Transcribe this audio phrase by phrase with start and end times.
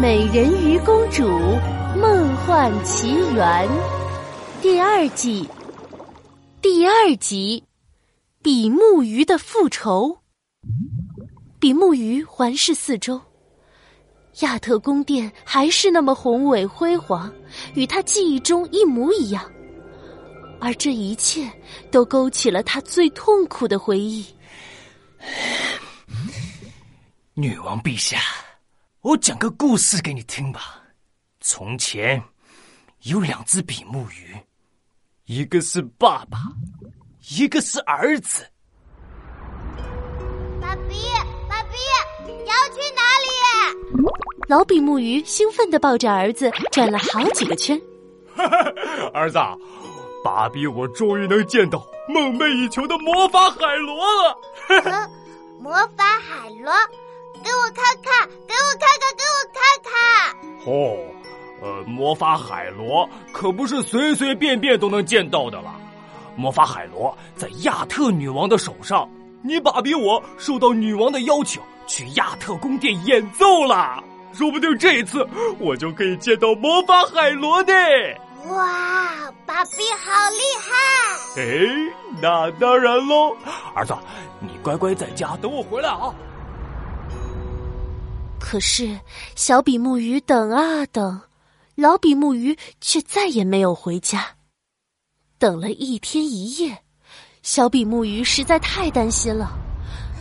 [0.00, 1.28] 美人鱼公主
[1.94, 3.68] 梦幻奇缘》
[4.62, 5.46] 第二季
[6.62, 7.62] 第二集：
[8.40, 10.16] 比目鱼的复仇。
[11.58, 13.20] 比目鱼环视四周，
[14.40, 17.30] 亚特宫殿还是那么宏伟辉煌，
[17.74, 19.52] 与他记忆中一模一样。
[20.60, 21.46] 而这一切
[21.90, 24.24] 都勾起了他最痛苦的回忆。
[27.36, 28.18] 女王陛下，
[29.02, 30.78] 我讲个故事给你听吧。
[31.40, 32.22] 从前
[33.04, 34.36] 有两只比目鱼，
[35.24, 36.38] 一个是爸爸，
[37.30, 38.46] 一个是儿子。
[40.60, 41.02] 爸比，
[41.48, 41.78] 爸比，
[42.26, 44.06] 你要去哪里？
[44.48, 47.80] 老比目鱼兴奋的抱着儿子转了好几个圈。
[49.14, 49.38] 儿子。
[50.22, 55.10] 爸比，我终于能见到梦寐以求的魔法海螺了！
[55.58, 56.70] 魔法海螺，
[57.42, 57.89] 给我看
[60.70, 60.96] 哦，
[61.60, 65.74] 呃，魔法海螺可不是随随便便都能见到的了。
[66.36, 69.08] 魔法海螺在亚特女王的手上，
[69.42, 75.26] 你爸比我受到女王的邀请去亚特宫殿演奏啦，说不定这一次
[75.58, 77.72] 我就可以见到魔法海螺呢！
[78.48, 81.42] 哇，爸比好厉害！
[81.42, 83.36] 哎，那当然喽，
[83.74, 83.94] 儿子，
[84.38, 86.14] 你乖乖在家等我回来啊。
[88.40, 88.98] 可是
[89.36, 91.20] 小比目鱼等啊等，
[91.76, 94.26] 老比目鱼却再也没有回家。
[95.38, 96.76] 等了一天一夜，
[97.42, 99.52] 小比目鱼实在太担心了。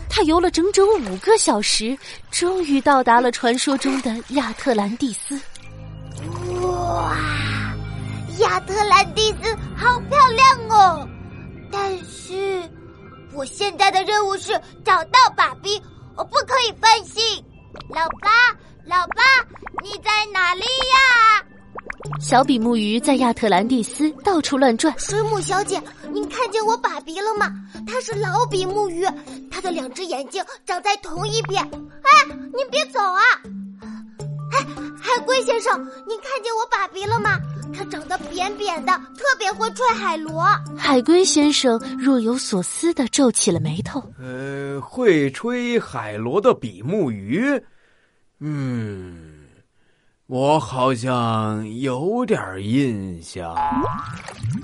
[0.09, 1.97] 他游了整整五个小时，
[2.29, 5.39] 终于到达了传说中的亚特兰蒂斯。
[6.61, 7.17] 哇！
[8.39, 11.07] 亚特兰蒂斯好漂亮哦，
[11.71, 12.61] 但是
[13.33, 14.53] 我现在的任务是
[14.85, 15.81] 找到爸比，
[16.15, 17.43] 我不可以分心。
[17.89, 18.29] 老爸，
[18.85, 19.23] 老爸，
[19.83, 21.45] 你在哪里呀？
[22.19, 24.93] 小比目鱼在亚特兰蒂斯到处乱转。
[24.97, 25.81] 水母小姐，
[26.11, 27.53] 您看见我爸比了吗？
[27.87, 29.05] 他是老比目鱼，
[29.51, 31.63] 他的两只眼睛长在同一边。
[31.63, 33.21] 哎，您别走啊！
[34.51, 34.65] 哎，
[35.43, 37.39] 先生，您看见我爸比了吗？
[37.71, 40.43] 他长得扁扁的，特别会吹海螺。
[40.75, 44.03] 海龟先生若有所思的皱起了眉头。
[44.19, 47.45] 呃，会吹海螺的比目鱼，
[48.39, 49.45] 嗯，
[50.25, 53.55] 我好像有点印象。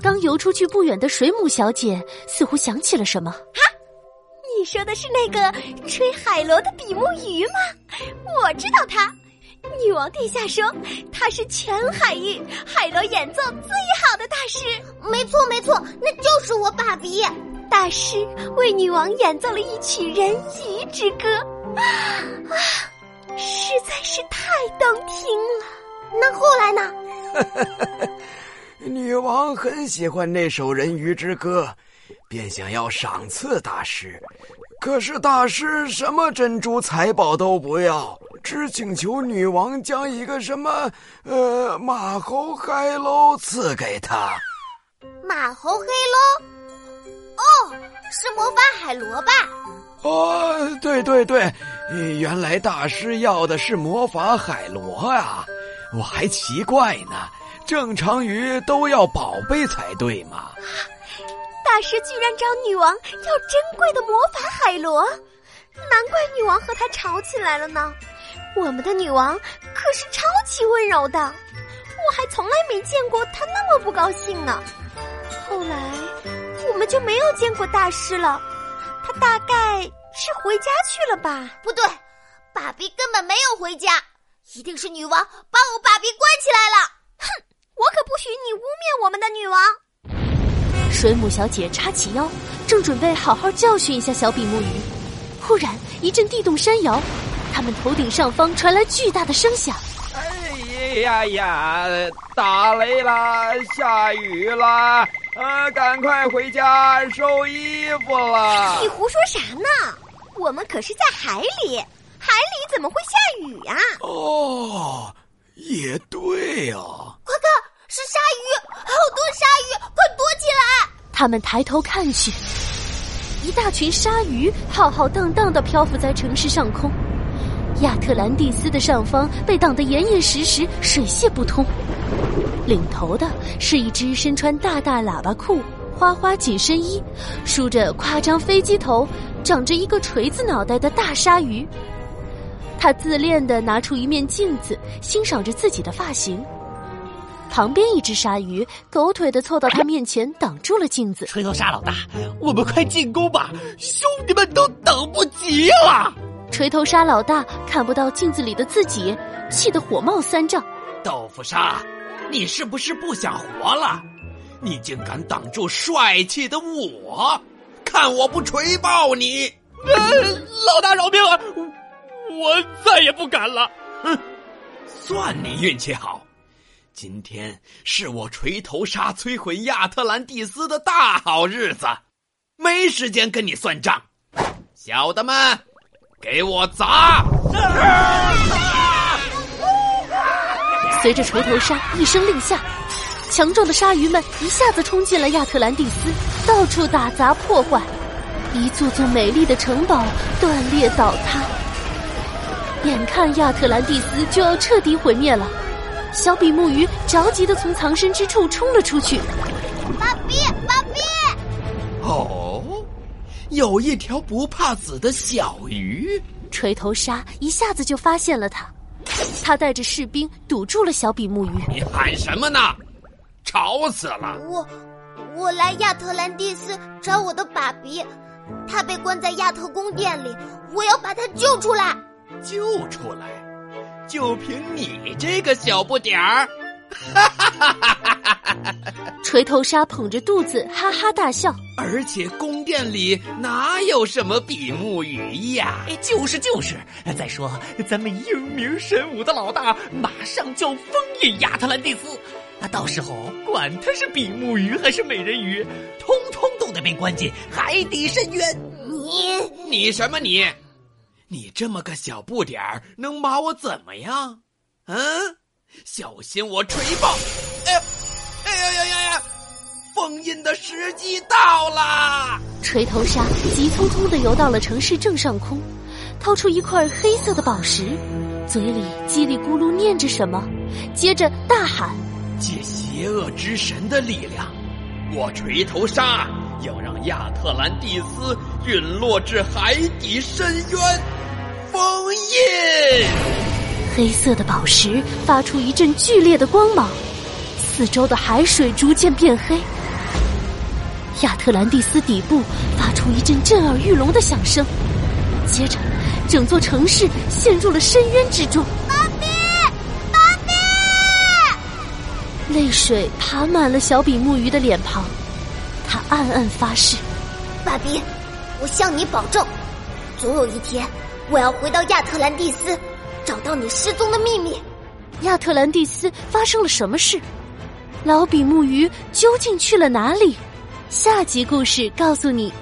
[0.02, 3.30] 刚游出去不远的水母小姐似乎想起了什么。
[3.30, 3.62] 哈，
[4.58, 5.52] 你说的是那个
[5.86, 7.54] 吹海螺的比目鱼吗？
[8.42, 9.14] 我知道它。
[9.84, 10.64] 女王殿下说，
[11.12, 13.70] 他是全海域海螺演奏最
[14.02, 14.64] 好的大师。
[15.10, 17.22] 没错，没错，那就是我爸比
[17.70, 21.28] 大师为女王演奏了一曲人鱼之歌，
[21.76, 22.56] 啊，
[23.36, 25.26] 实在是太动听
[25.60, 25.66] 了。
[26.20, 26.94] 那后来呢？
[28.78, 31.68] 女王很喜欢那首人鱼之歌，
[32.28, 34.22] 便想要赏赐大师，
[34.80, 38.18] 可是大师什么珍珠财宝都不要。
[38.46, 40.88] 只请求女王将一个什么
[41.24, 44.38] 呃马猴海螺赐给他。
[45.24, 46.46] 马猴黑喽？
[47.36, 47.42] 哦，
[48.12, 49.32] 是魔法海螺吧？
[50.02, 51.52] 哦，对对对，
[52.20, 55.44] 原来大师要的是魔法海螺啊！
[55.92, 57.28] 我还奇怪呢，
[57.66, 60.52] 正常鱼都要宝贝才对嘛。
[61.66, 65.04] 大师居然找女王要珍贵的魔法海螺，
[65.74, 67.92] 难怪女王和他吵起来了呢。
[68.56, 69.38] 我们的女王
[69.74, 74.62] 可是超级温柔的，我还从来没见过她那么不高兴呢。
[75.48, 75.92] 后来
[76.68, 78.40] 我们就没有见过大师了，
[79.06, 79.82] 他大概
[80.14, 81.48] 是回家去了吧？
[81.62, 81.84] 不对，
[82.52, 84.02] 爸比根本没有回家，
[84.54, 85.10] 一定是女王
[85.50, 86.88] 把我爸比关起来了。
[87.18, 87.28] 哼，
[87.76, 89.60] 我可不许你污蔑我们的女王！
[90.90, 92.28] 水母小姐叉起腰，
[92.66, 94.80] 正准备好好教训一下小比目鱼，
[95.46, 97.00] 忽然一阵地动山摇。
[97.56, 99.74] 他们头顶上方传来巨大的声响。
[100.14, 101.86] 哎呀呀！
[102.34, 105.08] 打雷啦，下雨啦！
[105.34, 108.78] 呃，赶快回家收衣服了。
[108.82, 109.96] 你胡说啥呢？
[110.34, 111.78] 我们可是在海里，
[112.18, 113.74] 海里怎么会下雨呀？
[114.00, 115.10] 哦，
[115.54, 117.16] 也对啊。
[117.24, 117.50] 快看，
[117.88, 120.90] 是鲨鱼，好多鲨鱼，快躲起来！
[121.10, 122.30] 他们抬头看去，
[123.42, 126.90] 一大群鲨鱼浩浩荡荡的漂浮在城市上空。
[127.82, 131.64] 亚特兰蒂斯的上方被挡得严严实实，水泄不通。
[132.66, 133.28] 领头的
[133.58, 135.60] 是一只身穿大大喇叭裤、
[135.96, 137.02] 花花紧身衣、
[137.44, 139.06] 梳着夸张飞机头、
[139.44, 141.66] 长着一个锤子脑袋的大鲨鱼。
[142.78, 146.42] 他自恋的拿出一面镜子，欣赏着自己的发型。
[147.48, 151.24] 旁边一只鲨鱼狗腿的凑到他面前，挡住了镜子。
[151.26, 151.94] 锤头鲨老大，
[152.40, 153.50] 我们快进攻吧！
[153.78, 156.12] 兄弟们都等不及了。
[156.50, 159.16] 锤头鲨老大看不到镜子里的自己，
[159.50, 160.64] 气得火冒三丈。
[161.04, 161.82] 豆腐鲨，
[162.30, 164.02] 你是不是不想活了？
[164.60, 167.40] 你竟敢挡住帅气的我！
[167.84, 169.52] 看我不锤爆你！
[170.66, 171.38] 老大饶命啊！
[172.30, 173.70] 我再也不敢了。
[174.02, 174.18] 哼，
[174.86, 176.26] 算你运气好。
[176.92, 181.86] 今天是我锤头鲨摧毁亚特兰蒂斯的大好日子，
[182.56, 184.02] 没时间跟你算账。
[184.74, 185.34] 小的们，
[186.20, 187.24] 给我砸！
[191.02, 192.58] 随着锤头鲨一声令下，
[193.30, 196.10] 强壮的鲨鱼们一下子冲进了亚特兰蒂斯，
[196.46, 197.80] 到处打砸破坏，
[198.54, 200.02] 一座座美丽的城堡
[200.40, 201.40] 断裂倒塌。
[202.84, 205.46] 眼看亚特兰蒂斯就要彻底毁灭了。
[206.12, 209.20] 小比目鱼着急的从藏身之处冲了出去。
[210.00, 210.34] 爸比，
[210.66, 211.00] 爸比！
[212.02, 212.45] 哦，
[213.50, 216.20] 有一条不怕死的小鱼。
[216.50, 218.66] 锤头鲨一下子就发现了它，
[219.42, 221.50] 他带着士兵堵住了小比目鱼。
[221.68, 222.58] 你喊什么呢？
[223.44, 224.38] 吵死了！
[224.48, 224.66] 我，
[225.36, 228.04] 我来亚特兰蒂斯找我的爸比，
[228.66, 230.34] 他被关在亚特宫殿里，
[230.72, 231.96] 我要把他救出来。
[232.42, 232.58] 救
[232.88, 233.26] 出来？
[234.08, 236.48] 就凭你这个小不点儿，
[237.14, 238.05] 哈哈哈哈哈哈！
[239.22, 241.54] 锤头鲨捧着肚子哈哈大笑。
[241.76, 245.84] 而且宫殿里哪有什么比目鱼呀？
[245.88, 246.76] 哎，就是就是。
[247.16, 247.50] 再说，
[247.86, 250.92] 咱们英明神武的老大马上就要封
[251.22, 252.18] 印亚特兰蒂斯，
[252.58, 255.64] 那到时候管他是比目鱼还是美人鱼，
[255.98, 258.58] 通通都得被关进海底深渊。
[258.88, 260.44] 你你什么你？
[261.28, 264.40] 你这么个小不点儿，能把我怎么样？
[264.86, 264.96] 嗯，
[265.84, 267.16] 小心我锤爆！
[268.56, 269.22] 哎呀，呀呀呀呀！
[269.94, 272.40] 封印的时机到了！
[272.62, 275.60] 锤头鲨急匆匆的游到了城市正上空，
[276.18, 277.84] 掏出一块黑色的宝石，
[278.46, 280.42] 嘴里叽里咕噜念着什么，
[280.94, 281.90] 接着大喊
[282.40, 284.46] ：“借邪恶之神的力量，
[285.14, 286.26] 我锤头鲨！”
[286.62, 291.02] 要让亚特兰蒂斯陨落至海底深渊，
[291.70, 291.80] 封
[292.14, 293.06] 印。
[293.94, 296.88] 黑色的宝石发出一阵剧烈的光芒，
[297.76, 299.60] 四周的海水逐渐变黑。
[301.20, 302.40] 亚特兰蒂斯底部
[302.78, 304.64] 发出一阵震耳欲聋的响声，
[305.46, 305.78] 接着，
[306.26, 308.64] 整座城市陷入了深渊之中。
[308.88, 309.26] 爸比，
[310.10, 310.18] 爸
[312.48, 315.04] 比，泪水爬满了小比目鱼的脸庞。
[315.86, 316.96] 他暗暗发誓
[317.62, 318.00] ：“爸比，
[318.62, 319.46] 我向你保证，
[320.16, 320.86] 总有一天
[321.28, 322.78] 我要回到亚特兰蒂斯，
[323.26, 324.58] 找到你失踪的秘密。”
[325.22, 327.20] 亚特兰蒂斯发生了什么事？
[328.06, 330.36] 老比目鱼究竟去了哪里？
[330.88, 332.52] 下集故事告诉你。